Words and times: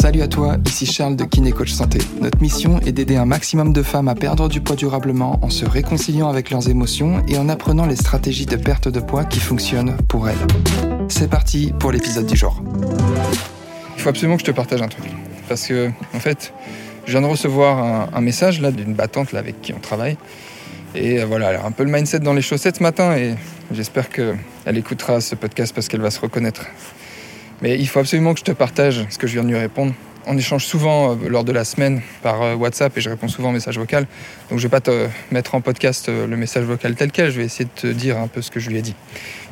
Salut 0.00 0.22
à 0.22 0.28
toi, 0.28 0.56
ici 0.66 0.86
Charles 0.86 1.14
de 1.14 1.24
Kiné 1.24 1.52
Coach 1.52 1.72
Santé. 1.72 1.98
Notre 2.20 2.40
mission 2.40 2.80
est 2.80 2.92
d'aider 2.92 3.16
un 3.16 3.26
maximum 3.26 3.72
de 3.72 3.82
femmes 3.82 4.08
à 4.08 4.14
perdre 4.14 4.48
du 4.48 4.60
poids 4.60 4.74
durablement 4.74 5.38
en 5.42 5.50
se 5.50 5.64
réconciliant 5.64 6.28
avec 6.28 6.50
leurs 6.50 6.68
émotions 6.68 7.22
et 7.28 7.36
en 7.38 7.48
apprenant 7.48 7.86
les 7.86 7.96
stratégies 7.96 8.46
de 8.46 8.56
perte 8.56 8.88
de 8.88 8.98
poids 8.98 9.24
qui 9.24 9.40
fonctionnent 9.40 9.96
pour 10.08 10.28
elles. 10.28 10.38
C'est 11.08 11.28
parti 11.28 11.72
pour 11.78 11.92
l'épisode 11.92 12.26
du 12.26 12.36
jour. 12.36 12.62
Il 13.96 14.02
faut 14.02 14.08
absolument 14.08 14.36
que 14.36 14.40
je 14.40 14.46
te 14.46 14.56
partage 14.56 14.80
un 14.80 14.88
truc. 14.88 15.04
Parce 15.48 15.66
que, 15.66 15.90
en 16.14 16.18
fait, 16.18 16.54
je 17.04 17.12
viens 17.12 17.20
de 17.20 17.26
recevoir 17.26 18.08
un, 18.14 18.20
message 18.20 18.60
là 18.60 18.72
d'une 18.72 18.94
battante 18.94 19.32
là, 19.32 19.38
avec 19.40 19.60
qui 19.60 19.74
on 19.74 19.78
travaille. 19.78 20.16
Et 20.94 21.20
euh, 21.20 21.26
voilà, 21.26 21.50
elle 21.50 21.56
a 21.56 21.66
un 21.66 21.72
peu 21.72 21.84
le 21.84 21.90
mindset 21.92 22.20
dans 22.20 22.32
les 22.32 22.42
chaussettes 22.42 22.78
ce 22.78 22.82
matin 22.82 23.16
et 23.16 23.34
j'espère 23.70 24.08
qu'elle 24.08 24.38
écoutera 24.76 25.20
ce 25.20 25.34
podcast 25.34 25.74
parce 25.74 25.88
qu'elle 25.88 26.00
va 26.00 26.10
se 26.10 26.20
reconnaître. 26.20 26.64
Mais 27.62 27.78
il 27.78 27.86
faut 27.88 28.00
absolument 28.00 28.32
que 28.32 28.40
je 28.40 28.44
te 28.44 28.52
partage 28.52 29.04
ce 29.10 29.18
que 29.18 29.26
je 29.26 29.34
viens 29.34 29.44
de 29.44 29.48
lui 29.48 29.58
répondre. 29.58 29.92
On 30.26 30.36
échange 30.36 30.66
souvent 30.66 31.12
euh, 31.12 31.28
lors 31.28 31.44
de 31.44 31.52
la 31.52 31.64
semaine 31.64 32.02
par 32.22 32.42
euh, 32.42 32.54
WhatsApp 32.54 32.96
et 32.96 33.00
je 33.00 33.08
réponds 33.08 33.28
souvent 33.28 33.48
en 33.48 33.52
message 33.52 33.78
vocal. 33.78 34.06
Donc 34.50 34.58
je 34.58 34.64
vais 34.64 34.70
pas 34.70 34.80
te 34.80 35.08
mettre 35.30 35.54
en 35.54 35.60
podcast 35.60 36.08
le 36.08 36.36
message 36.36 36.64
vocal 36.64 36.94
tel 36.94 37.10
quel, 37.10 37.30
je 37.30 37.38
vais 37.38 37.44
essayer 37.44 37.64
de 37.64 37.80
te 37.80 37.86
dire 37.86 38.18
un 38.18 38.28
peu 38.28 38.42
ce 38.42 38.50
que 38.50 38.60
je 38.60 38.68
lui 38.68 38.78
ai 38.78 38.82
dit. 38.82 38.94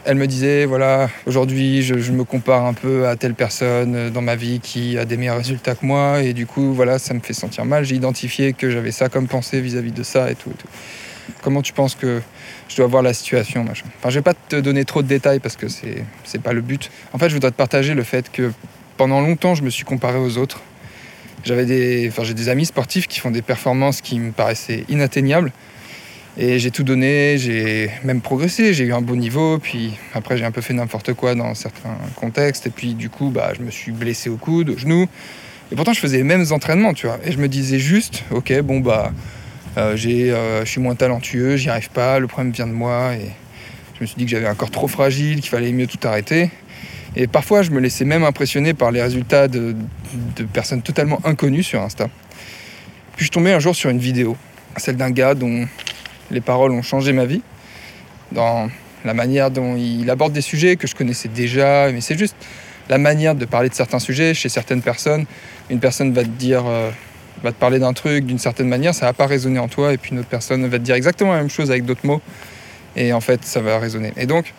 Elle 0.05 0.17
me 0.17 0.27
disait, 0.27 0.65
voilà, 0.65 1.09
aujourd'hui 1.27 1.83
je, 1.83 2.13
me 2.13 2.25
compare 2.25 2.65
un 2.65 2.75
peu 2.75 3.07
à 3.09 3.17
telle 3.17 3.35
personne 3.35 4.11
dans 4.11 4.23
ma 4.23 4.37
vie 4.37 4.61
qui 4.61 4.97
a 4.99 5.05
des 5.05 5.17
meilleurs 5.17 5.39
résultats 5.39 5.75
que 5.75 5.85
moi 5.85 6.23
et 6.23 6.33
du 6.33 6.47
coup, 6.47 6.73
voilà, 6.73 6.99
ça 6.99 7.15
me 7.15 7.21
fait 7.21 7.35
sentir 7.35 7.65
mal. 7.65 7.85
J'ai 7.85 7.97
identifié 7.97 8.53
que 8.53 8.71
j'avais 8.71 8.93
ça 8.93 9.09
comme 9.09 9.27
pensée 9.27 9.61
vis-à-vis 9.61 9.93
de 9.93 10.03
ça 10.03 10.31
et 10.31 10.35
tout. 10.35 10.51
Comment 11.43 11.63
tu 11.63 11.73
penses 11.73 11.95
que 11.95 12.21
je 12.69 12.77
dois 12.77 12.87
voir 12.87 13.03
la 13.03 13.13
situation 13.13 13.65
machin. 13.65 13.87
Enfin, 13.99 14.11
je 14.11 14.19
vais 14.19 14.23
pas 14.23 14.35
te 14.35 14.57
donner 14.57 14.85
trop 14.85 15.03
de 15.03 15.09
détails 15.09 15.41
parce 15.41 15.57
que 15.57 15.69
c'est 15.69 16.05
c'est 16.25 16.43
pas 16.43 16.53
le 16.53 16.61
but. 16.61 16.91
En 17.13 17.19
fait, 17.19 17.29
je 17.29 17.35
voudrais 17.35 17.51
te 17.51 17.57
partager 17.57 17.95
le 17.95 18.03
fait 18.03 18.31
que 18.31 18.53
pendant 18.97 19.21
longtemps, 19.21 19.55
je 19.55 19.63
me 19.63 19.71
suis 19.71 19.85
comparé 19.85 20.19
aux 20.19 20.39
autres. 20.39 20.61
J'avais 21.45 21.67
des, 21.67 22.09
enfin, 22.09 22.25
j'ai 22.25 22.35
des 22.35 22.49
amis 22.49 22.67
sportifs 22.67 23.07
qui 23.07 23.21
font 23.21 23.31
des 23.31 23.43
performances 23.43 24.01
qui 24.01 24.19
me 24.19 24.33
paraissaient 24.33 24.85
inatteignables. 24.89 25.53
Et 26.41 26.61
j'ai 26.61 26.71
tout 26.71 26.85
donné, 26.85 27.37
j'ai 27.37 27.91
même 28.05 28.21
progressé, 28.21 28.73
j'ai 28.73 28.85
eu 28.85 28.93
un 28.93 29.01
beau 29.01 29.17
niveau, 29.17 29.59
puis 29.59 29.95
après 30.15 30.37
j'ai 30.37 30.45
un 30.45 30.53
peu 30.53 30.61
fait 30.61 30.73
n'importe 30.73 31.13
quoi 31.15 31.35
dans 31.35 31.53
certains 31.55 31.97
contextes, 32.15 32.69
et 32.69 32.71
puis 32.71 32.95
du 32.95 33.11
coup 33.11 33.31
bah, 33.31 33.55
je 33.59 33.63
me 33.65 33.73
suis 33.73 33.91
blessé 33.91 34.31
au 34.31 34.37
coude, 34.37 34.71
au 34.71 34.79
genou, 34.79 35.09
et 35.73 35.75
pourtant 35.75 35.93
je 35.93 35.99
faisais 35.99 36.19
les 36.19 36.23
mêmes 36.23 36.45
entraînements, 36.53 36.95
tu 36.95 37.09
vois, 37.09 37.19
et 37.25 37.33
je 37.33 37.39
me 37.39 37.49
disais 37.49 37.81
juste, 37.81 38.23
ok, 38.31 38.61
bon 38.61 38.79
bah 38.79 39.11
je 39.77 40.63
suis 40.65 40.81
moins 40.81 40.95
talentueux, 40.95 41.57
j'y 41.57 41.71
arrive 41.71 41.91
pas, 41.91 42.19
le 42.19 42.27
problème 42.27 42.53
vient 42.53 42.67
de 42.67 42.73
moi. 42.73 43.15
Et 43.15 43.31
je 43.99 44.03
me 44.03 44.07
suis 44.07 44.17
dit 44.17 44.25
que 44.25 44.31
j'avais 44.31 44.47
un 44.47 44.55
corps 44.55 44.71
trop 44.71 44.89
fragile, 44.89 45.41
qu'il 45.41 45.51
fallait 45.51 45.73
mieux 45.73 45.87
tout 45.87 45.99
arrêter. 46.07 46.51
Et 47.17 47.27
parfois, 47.27 47.63
je 47.63 47.71
me 47.71 47.81
laissais 47.81 48.05
même 48.05 48.23
impressionner 48.23 48.75
par 48.75 48.93
les 48.93 49.03
résultats 49.03 49.49
de, 49.49 49.75
personnes 50.53 50.83
totalement 50.83 51.21
inconnues 51.25 51.65
sur 51.65 51.83
Insta. 51.83 52.09
Puis 53.17 53.27
je 53.27 53.31
tombais 53.33 53.53
un 53.53 53.59
jour 53.59 53.75
sur 53.75 53.91
une 53.91 53.99
vidéo, 53.99 54.37
celle 54.77 54.97
d'un 54.97 55.11
gars 55.11 55.35
dont 55.35 55.67
les 56.31 56.41
paroles 56.41 56.71
ont 56.71 56.83
changé 56.83 57.13
ma 57.13 57.25
vie, 57.25 57.43
dans 58.31 58.71
la 59.05 59.15
manière 59.15 59.51
dont 59.51 59.77
il 59.77 60.09
aborde 60.11 60.33
des 60.33 60.43
sujets 60.43 60.77
que 60.77 60.87
je 60.87 60.95
connaissais 60.95 61.29
déjà, 61.29 61.91
mais 61.91 62.01
c'est 62.01 62.17
juste 62.17 62.37
la 62.89 62.99
manière 62.99 63.35
de 63.35 63.45
parler 63.45 63.69
de 63.69 63.75
certains 63.75 63.99
sujets 63.99 64.35
chez 64.35 64.49
certaines 64.49 64.83
personnes. 64.83 65.27
Une 65.71 65.81
personne 65.81 66.13
va 66.13 66.23
te 66.23 66.29
dire 66.29 66.65
euh, 66.67 66.91
va 67.43 67.53
te 67.53 67.59
parler 67.59 67.79
d'un 67.79 67.93
truc 67.93 68.27
d'une 68.27 68.39
certaine 68.39 68.69
manière, 68.69 68.95
ça 68.95 69.07
va 69.07 69.13
pas 69.13 69.27
résonner 69.27 69.59
en 69.59 69.69
toi, 69.69 69.93
et 69.93 69.99
puis 69.99 70.13
une 70.13 70.19
autre 70.19 70.29
personne 70.29 70.67
va 70.67 70.79
te 70.79 70.85
dire 70.85 70.95
exactement 70.95 71.33
la 71.33 71.39
même 71.39 71.51
chose 71.51 71.71
avec 71.71 71.85
d'autres 71.85 72.07
mots, 72.07 72.21
et 72.97 73.13
en 73.13 73.21
fait, 73.21 73.45
ça 73.45 73.61
va 73.61 73.79
résonner. 73.79 74.13
Et 74.17 74.27
donc, 74.27 74.53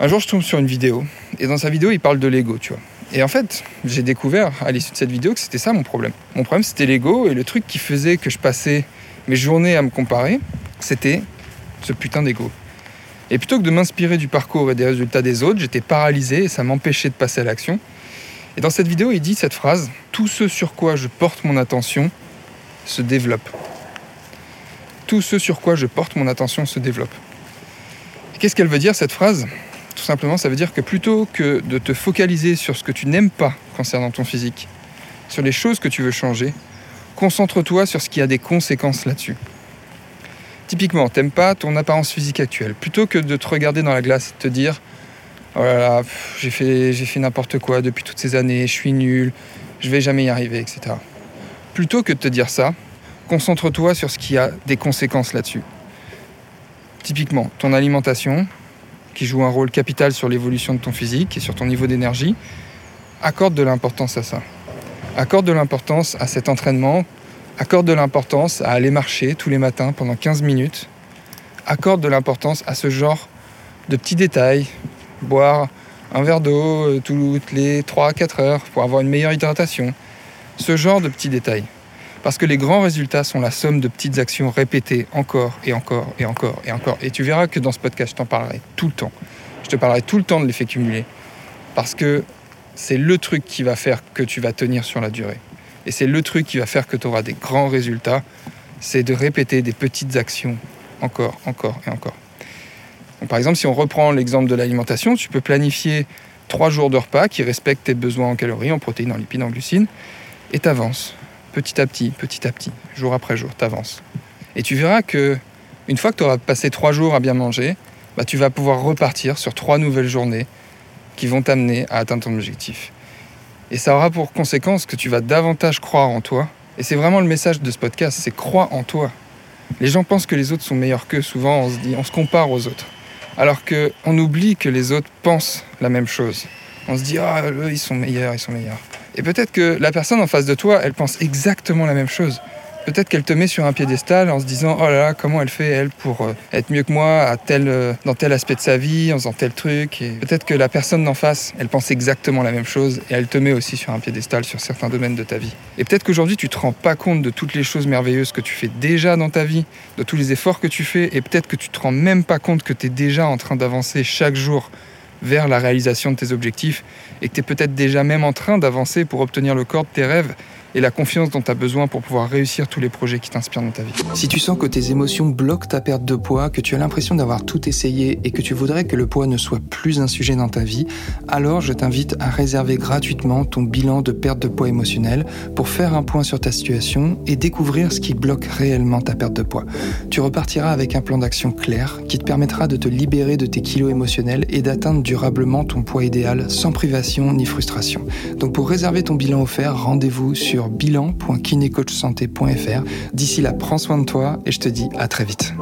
un 0.00 0.08
jour, 0.08 0.20
je 0.20 0.28
tombe 0.28 0.42
sur 0.42 0.58
une 0.58 0.66
vidéo, 0.66 1.04
et 1.38 1.46
dans 1.46 1.58
sa 1.58 1.70
vidéo, 1.70 1.90
il 1.90 2.00
parle 2.00 2.18
de 2.18 2.28
l'ego, 2.28 2.58
tu 2.58 2.72
vois. 2.72 2.82
Et 3.12 3.22
en 3.22 3.28
fait, 3.28 3.62
j'ai 3.84 4.02
découvert 4.02 4.52
à 4.60 4.72
l'issue 4.72 4.92
de 4.92 4.96
cette 4.96 5.10
vidéo 5.10 5.34
que 5.34 5.40
c'était 5.40 5.58
ça 5.58 5.72
mon 5.72 5.82
problème. 5.82 6.12
Mon 6.34 6.42
problème, 6.42 6.62
c'était 6.62 6.86
l'ego, 6.86 7.28
et 7.28 7.34
le 7.34 7.44
truc 7.44 7.66
qui 7.66 7.78
faisait 7.78 8.16
que 8.16 8.30
je 8.30 8.38
passais 8.38 8.84
mes 9.28 9.36
journées 9.36 9.76
à 9.76 9.82
me 9.82 9.90
comparer, 9.90 10.40
c'était 10.80 11.22
ce 11.82 11.92
putain 11.92 12.22
d'ego. 12.22 12.50
Et 13.30 13.38
plutôt 13.38 13.58
que 13.58 13.62
de 13.62 13.70
m'inspirer 13.70 14.18
du 14.18 14.28
parcours 14.28 14.70
et 14.70 14.74
des 14.74 14.84
résultats 14.84 15.22
des 15.22 15.42
autres, 15.42 15.58
j'étais 15.58 15.80
paralysé 15.80 16.44
et 16.44 16.48
ça 16.48 16.62
m'empêchait 16.62 17.08
de 17.08 17.14
passer 17.14 17.40
à 17.40 17.44
l'action. 17.44 17.78
Et 18.56 18.60
dans 18.60 18.70
cette 18.70 18.88
vidéo, 18.88 19.10
il 19.10 19.20
dit 19.20 19.34
cette 19.34 19.54
phrase 19.54 19.90
Tout 20.12 20.28
ce 20.28 20.48
sur 20.48 20.74
quoi 20.74 20.96
je 20.96 21.08
porte 21.08 21.44
mon 21.44 21.56
attention 21.56 22.10
se 22.86 23.02
développe. 23.02 23.48
Tout 25.06 25.22
ce 25.22 25.38
sur 25.38 25.60
quoi 25.60 25.74
je 25.74 25.86
porte 25.86 26.16
mon 26.16 26.26
attention 26.26 26.66
se 26.66 26.78
développe. 26.78 27.14
Qu'est-ce 28.38 28.54
qu'elle 28.54 28.68
veut 28.68 28.78
dire 28.78 28.94
cette 28.94 29.12
phrase? 29.12 29.46
Tout 29.94 30.02
simplement, 30.02 30.36
ça 30.36 30.48
veut 30.48 30.56
dire 30.56 30.72
que 30.72 30.80
plutôt 30.80 31.26
que 31.32 31.60
de 31.60 31.78
te 31.78 31.94
focaliser 31.94 32.56
sur 32.56 32.76
ce 32.76 32.84
que 32.84 32.92
tu 32.92 33.06
n'aimes 33.06 33.30
pas 33.30 33.54
concernant 33.76 34.10
ton 34.10 34.24
physique, 34.24 34.68
sur 35.28 35.42
les 35.42 35.52
choses 35.52 35.78
que 35.78 35.88
tu 35.88 36.02
veux 36.02 36.10
changer, 36.10 36.52
concentre-toi 37.16 37.86
sur 37.86 38.00
ce 38.00 38.10
qui 38.10 38.20
a 38.20 38.26
des 38.26 38.38
conséquences 38.38 39.04
là-dessus. 39.04 39.36
Typiquement, 40.66 41.08
t'aimes 41.08 41.30
pas 41.30 41.54
ton 41.54 41.76
apparence 41.76 42.10
physique 42.10 42.40
actuelle. 42.40 42.74
Plutôt 42.74 43.06
que 43.06 43.18
de 43.18 43.36
te 43.36 43.46
regarder 43.46 43.82
dans 43.82 43.92
la 43.92 44.02
glace 44.02 44.30
et 44.30 44.42
te 44.42 44.48
dire 44.48 44.80
oh 45.56 45.62
là 45.62 45.78
là, 45.78 46.02
j'ai 46.38 46.50
fait, 46.50 46.92
fait 46.92 47.20
n'importe 47.20 47.58
quoi 47.58 47.82
depuis 47.82 48.04
toutes 48.04 48.18
ces 48.18 48.34
années, 48.34 48.66
je 48.66 48.72
suis 48.72 48.92
nul, 48.92 49.32
je 49.80 49.90
vais 49.90 50.00
jamais 50.00 50.24
y 50.24 50.28
arriver, 50.28 50.58
etc. 50.58 50.96
Plutôt 51.74 52.02
que 52.02 52.12
de 52.12 52.18
te 52.18 52.28
dire 52.28 52.50
ça, 52.50 52.74
concentre-toi 53.28 53.94
sur 53.94 54.10
ce 54.10 54.18
qui 54.18 54.38
a 54.38 54.50
des 54.66 54.76
conséquences 54.76 55.32
là-dessus. 55.32 55.62
Typiquement, 57.02 57.50
ton 57.58 57.72
alimentation, 57.72 58.46
qui 59.14 59.26
joue 59.26 59.42
un 59.44 59.48
rôle 59.48 59.70
capital 59.70 60.12
sur 60.12 60.28
l'évolution 60.28 60.74
de 60.74 60.78
ton 60.78 60.92
physique 60.92 61.36
et 61.36 61.40
sur 61.40 61.54
ton 61.54 61.66
niveau 61.66 61.86
d'énergie, 61.86 62.34
accorde 63.22 63.54
de 63.54 63.62
l'importance 63.62 64.16
à 64.16 64.22
ça. 64.22 64.42
Accorde 65.16 65.46
de 65.46 65.52
l'importance 65.52 66.16
à 66.20 66.26
cet 66.26 66.48
entraînement, 66.48 67.04
accorde 67.58 67.86
de 67.86 67.92
l'importance 67.92 68.60
à 68.60 68.70
aller 68.70 68.90
marcher 68.90 69.34
tous 69.34 69.48
les 69.48 69.58
matins 69.58 69.92
pendant 69.92 70.16
15 70.16 70.42
minutes, 70.42 70.88
accorde 71.66 72.00
de 72.00 72.08
l'importance 72.08 72.64
à 72.66 72.74
ce 72.74 72.90
genre 72.90 73.28
de 73.88 73.96
petits 73.96 74.16
détails, 74.16 74.66
boire 75.22 75.68
un 76.14 76.22
verre 76.22 76.40
d'eau 76.40 76.88
euh, 76.88 77.00
toutes 77.02 77.52
les 77.52 77.82
3-4 77.82 78.40
heures 78.40 78.60
pour 78.72 78.82
avoir 78.82 79.00
une 79.00 79.08
meilleure 79.08 79.32
hydratation. 79.32 79.92
Ce 80.56 80.76
genre 80.76 81.00
de 81.00 81.08
petits 81.08 81.28
détails. 81.28 81.64
Parce 82.22 82.38
que 82.38 82.46
les 82.46 82.56
grands 82.56 82.80
résultats 82.80 83.24
sont 83.24 83.40
la 83.40 83.50
somme 83.50 83.80
de 83.80 83.88
petites 83.88 84.18
actions 84.18 84.50
répétées 84.50 85.06
encore 85.12 85.58
et 85.64 85.72
encore 85.72 86.14
et 86.18 86.24
encore 86.24 86.62
et 86.64 86.72
encore. 86.72 86.96
Et 87.02 87.10
tu 87.10 87.22
verras 87.22 87.48
que 87.48 87.58
dans 87.58 87.72
ce 87.72 87.78
podcast, 87.78 88.12
je 88.12 88.16
t'en 88.16 88.26
parlerai 88.26 88.60
tout 88.76 88.86
le 88.86 88.92
temps. 88.92 89.12
Je 89.64 89.68
te 89.68 89.76
parlerai 89.76 90.02
tout 90.02 90.16
le 90.16 90.22
temps 90.22 90.40
de 90.40 90.46
l'effet 90.46 90.64
cumulé. 90.64 91.04
Parce 91.74 91.94
que 91.94 92.22
c'est 92.76 92.96
le 92.96 93.18
truc 93.18 93.44
qui 93.44 93.62
va 93.62 93.76
faire 93.76 94.00
que 94.14 94.22
tu 94.22 94.40
vas 94.40 94.52
tenir 94.52 94.84
sur 94.84 95.00
la 95.00 95.10
durée. 95.10 95.38
Et 95.84 95.90
c'est 95.90 96.06
le 96.06 96.22
truc 96.22 96.46
qui 96.46 96.58
va 96.58 96.66
faire 96.66 96.86
que 96.86 96.96
tu 96.96 97.06
auras 97.06 97.22
des 97.22 97.34
grands 97.34 97.68
résultats. 97.68 98.22
C'est 98.80 99.02
de 99.02 99.12
répéter 99.12 99.62
des 99.62 99.72
petites 99.72 100.16
actions 100.16 100.56
encore, 101.00 101.38
encore 101.44 101.78
et 101.86 101.90
encore 101.90 102.14
par 103.28 103.38
exemple, 103.38 103.56
si 103.56 103.66
on 103.66 103.74
reprend 103.74 104.12
l'exemple 104.12 104.48
de 104.48 104.54
l'alimentation, 104.54 105.14
tu 105.14 105.28
peux 105.28 105.40
planifier 105.40 106.06
trois 106.48 106.70
jours 106.70 106.90
de 106.90 106.96
repas 106.96 107.28
qui 107.28 107.42
respectent 107.42 107.84
tes 107.84 107.94
besoins 107.94 108.28
en 108.28 108.36
calories, 108.36 108.72
en 108.72 108.78
protéines, 108.78 109.12
en 109.12 109.16
lipides, 109.16 109.42
en 109.42 109.48
glucides, 109.48 109.86
et 110.52 110.58
t'avances 110.58 111.14
petit 111.54 111.80
à 111.80 111.86
petit, 111.86 112.10
petit 112.10 112.46
à 112.46 112.52
petit, 112.52 112.72
jour 112.96 113.14
après 113.14 113.36
jour, 113.36 113.54
t'avances. 113.54 114.02
Et 114.56 114.62
tu 114.62 114.74
verras 114.74 115.02
que 115.02 115.38
une 115.86 115.96
fois 115.96 116.10
que 116.10 116.16
tu 116.16 116.24
auras 116.24 116.38
passé 116.38 116.68
trois 116.68 116.92
jours 116.92 117.14
à 117.14 117.20
bien 117.20 117.34
manger, 117.34 117.76
bah, 118.16 118.24
tu 118.24 118.36
vas 118.36 118.50
pouvoir 118.50 118.82
repartir 118.82 119.38
sur 119.38 119.54
trois 119.54 119.78
nouvelles 119.78 120.08
journées 120.08 120.46
qui 121.16 121.26
vont 121.26 121.42
t'amener 121.42 121.86
à 121.90 121.98
atteindre 121.98 122.24
ton 122.24 122.34
objectif. 122.34 122.92
Et 123.70 123.78
ça 123.78 123.94
aura 123.94 124.10
pour 124.10 124.32
conséquence 124.32 124.84
que 124.84 124.96
tu 124.96 125.08
vas 125.08 125.20
davantage 125.20 125.80
croire 125.80 126.08
en 126.08 126.20
toi. 126.20 126.48
Et 126.76 126.82
c'est 126.82 126.96
vraiment 126.96 127.20
le 127.20 127.26
message 127.26 127.60
de 127.60 127.70
ce 127.70 127.78
podcast, 127.78 128.18
c'est 128.20 128.34
crois 128.34 128.68
en 128.72 128.82
toi. 128.82 129.12
Les 129.80 129.86
gens 129.86 130.04
pensent 130.04 130.26
que 130.26 130.36
les 130.36 130.52
autres 130.52 130.64
sont 130.64 130.74
meilleurs 130.74 131.06
qu'eux, 131.06 131.22
souvent 131.22 131.60
on 131.60 131.70
se 131.70 131.78
dit, 131.78 131.94
on 131.96 132.04
se 132.04 132.12
compare 132.12 132.50
aux 132.50 132.66
autres 132.66 132.86
alors 133.36 133.62
qu'on 133.64 134.18
oublie 134.18 134.56
que 134.56 134.68
les 134.68 134.92
autres 134.92 135.10
pensent 135.22 135.64
la 135.80 135.88
même 135.88 136.06
chose. 136.06 136.46
On 136.88 136.96
se 136.96 137.02
dit, 137.02 137.18
ah, 137.18 137.42
eux, 137.44 137.70
ils 137.70 137.78
sont 137.78 137.94
meilleurs, 137.94 138.34
ils 138.34 138.38
sont 138.38 138.52
meilleurs. 138.52 138.78
Et 139.16 139.22
peut-être 139.22 139.52
que 139.52 139.76
la 139.80 139.92
personne 139.92 140.20
en 140.20 140.26
face 140.26 140.44
de 140.46 140.54
toi, 140.54 140.80
elle 140.82 140.92
pense 140.92 141.20
exactement 141.20 141.86
la 141.86 141.94
même 141.94 142.08
chose. 142.08 142.40
Peut-être 142.86 143.08
qu'elle 143.08 143.22
te 143.22 143.32
met 143.32 143.46
sur 143.46 143.64
un 143.64 143.72
piédestal 143.72 144.30
en 144.30 144.40
se 144.40 144.44
disant 144.44 144.76
oh 144.78 144.84
là 144.84 144.98
là 144.98 145.14
comment 145.14 145.40
elle 145.40 145.48
fait 145.48 145.68
elle 145.68 145.88
pour 145.88 146.20
euh, 146.20 146.34
être 146.52 146.70
mieux 146.70 146.82
que 146.82 146.92
moi 146.92 147.22
à 147.22 147.36
tel, 147.38 147.66
euh, 147.66 147.94
dans 148.04 148.14
tel 148.14 148.32
aspect 148.32 148.54
de 148.54 148.60
sa 148.60 148.76
vie 148.76 149.10
en 149.12 149.16
faisant 149.16 149.32
tel 149.32 149.52
truc 149.52 150.02
peut-être 150.20 150.44
que 150.44 150.52
la 150.52 150.68
personne 150.68 151.04
d'en 151.04 151.14
face 151.14 151.54
elle 151.58 151.68
pense 151.68 151.90
exactement 151.90 152.42
la 152.42 152.52
même 152.52 152.66
chose 152.66 153.00
et 153.08 153.14
elle 153.14 153.26
te 153.26 153.38
met 153.38 153.52
aussi 153.52 153.78
sur 153.78 153.92
un 153.92 154.00
piédestal 154.00 154.44
sur 154.44 154.60
certains 154.60 154.90
domaines 154.90 155.14
de 155.14 155.24
ta 155.24 155.38
vie. 155.38 155.54
Et 155.78 155.84
peut-être 155.84 156.04
qu'aujourd'hui 156.04 156.36
tu 156.36 156.48
te 156.48 156.58
rends 156.58 156.72
pas 156.72 156.94
compte 156.94 157.22
de 157.22 157.30
toutes 157.30 157.54
les 157.54 157.64
choses 157.64 157.86
merveilleuses 157.86 158.32
que 158.32 158.42
tu 158.42 158.52
fais 158.52 158.70
déjà 158.80 159.16
dans 159.16 159.30
ta 159.30 159.44
vie, 159.44 159.64
de 159.96 160.02
tous 160.02 160.16
les 160.16 160.32
efforts 160.32 160.60
que 160.60 160.66
tu 160.66 160.84
fais 160.84 161.08
et 161.12 161.22
peut-être 161.22 161.46
que 161.46 161.56
tu 161.56 161.70
te 161.70 161.80
rends 161.80 161.92
même 161.92 162.22
pas 162.22 162.38
compte 162.38 162.62
que 162.62 162.74
tu 162.74 162.86
es 162.86 162.90
déjà 162.90 163.26
en 163.26 163.38
train 163.38 163.56
d'avancer 163.56 164.04
chaque 164.04 164.34
jour 164.34 164.70
vers 165.22 165.48
la 165.48 165.58
réalisation 165.58 166.10
de 166.12 166.16
tes 166.16 166.32
objectifs 166.32 166.84
et 167.22 167.28
que 167.28 167.34
tu 167.34 167.40
es 167.40 167.42
peut-être 167.42 167.74
déjà 167.74 168.04
même 168.04 168.24
en 168.24 168.32
train 168.32 168.58
d'avancer 168.58 169.04
pour 169.06 169.20
obtenir 169.20 169.54
le 169.54 169.64
corps 169.64 169.84
de 169.84 169.88
tes 169.92 170.04
rêves 170.04 170.34
et 170.74 170.80
la 170.80 170.90
confiance 170.90 171.30
dont 171.30 171.40
tu 171.40 171.50
as 171.50 171.54
besoin 171.54 171.86
pour 171.86 172.02
pouvoir 172.02 172.28
réussir 172.28 172.68
tous 172.68 172.80
les 172.80 172.88
projets 172.88 173.18
qui 173.18 173.30
t'inspirent 173.30 173.62
dans 173.62 173.70
ta 173.70 173.82
vie. 173.82 173.92
Si 174.14 174.28
tu 174.28 174.38
sens 174.38 174.58
que 174.58 174.66
tes 174.66 174.90
émotions 174.90 175.26
bloquent 175.26 175.68
ta 175.68 175.80
perte 175.80 176.04
de 176.04 176.16
poids, 176.16 176.50
que 176.50 176.60
tu 176.60 176.74
as 176.74 176.78
l'impression 176.78 177.14
d'avoir 177.14 177.44
tout 177.44 177.68
essayé 177.68 178.18
et 178.24 178.30
que 178.30 178.42
tu 178.42 178.54
voudrais 178.54 178.84
que 178.84 178.96
le 178.96 179.06
poids 179.06 179.26
ne 179.26 179.36
soit 179.36 179.60
plus 179.60 180.00
un 180.00 180.06
sujet 180.06 180.36
dans 180.36 180.48
ta 180.48 180.60
vie, 180.60 180.86
alors 181.28 181.60
je 181.60 181.72
t'invite 181.72 182.16
à 182.20 182.30
réserver 182.30 182.76
gratuitement 182.76 183.44
ton 183.44 183.62
bilan 183.62 184.02
de 184.02 184.12
perte 184.12 184.40
de 184.40 184.48
poids 184.48 184.68
émotionnel 184.68 185.24
pour 185.54 185.68
faire 185.68 185.94
un 185.94 186.02
point 186.02 186.22
sur 186.22 186.40
ta 186.40 186.52
situation 186.52 187.18
et 187.26 187.36
découvrir 187.36 187.92
ce 187.92 188.00
qui 188.00 188.14
bloque 188.14 188.46
réellement 188.46 189.00
ta 189.00 189.14
perte 189.14 189.34
de 189.34 189.42
poids. 189.42 189.64
Tu 190.10 190.20
repartiras 190.20 190.70
avec 190.70 190.96
un 190.96 191.00
plan 191.00 191.18
d'action 191.18 191.52
clair 191.52 192.00
qui 192.08 192.18
te 192.18 192.24
permettra 192.24 192.66
de 192.66 192.76
te 192.76 192.88
libérer 192.88 193.36
de 193.36 193.46
tes 193.46 193.62
kilos 193.62 193.90
émotionnels 193.90 194.46
et 194.48 194.62
d'atteindre 194.62 195.02
durablement 195.02 195.64
ton 195.64 195.82
poids 195.82 196.04
idéal 196.04 196.50
sans 196.50 196.72
privation 196.72 197.32
ni 197.32 197.46
frustration. 197.46 198.02
Donc 198.38 198.52
pour 198.52 198.68
réserver 198.68 199.02
ton 199.02 199.14
bilan 199.14 199.42
offert, 199.42 199.84
rendez-vous 199.84 200.34
sur 200.34 200.63
bilan.kinecoachsanté.fr. 200.68 202.82
D'ici 203.12 203.40
là, 203.40 203.52
prends 203.52 203.78
soin 203.78 203.98
de 203.98 204.04
toi 204.04 204.38
et 204.46 204.52
je 204.52 204.60
te 204.60 204.68
dis 204.68 204.88
à 204.98 205.08
très 205.08 205.24
vite. 205.24 205.52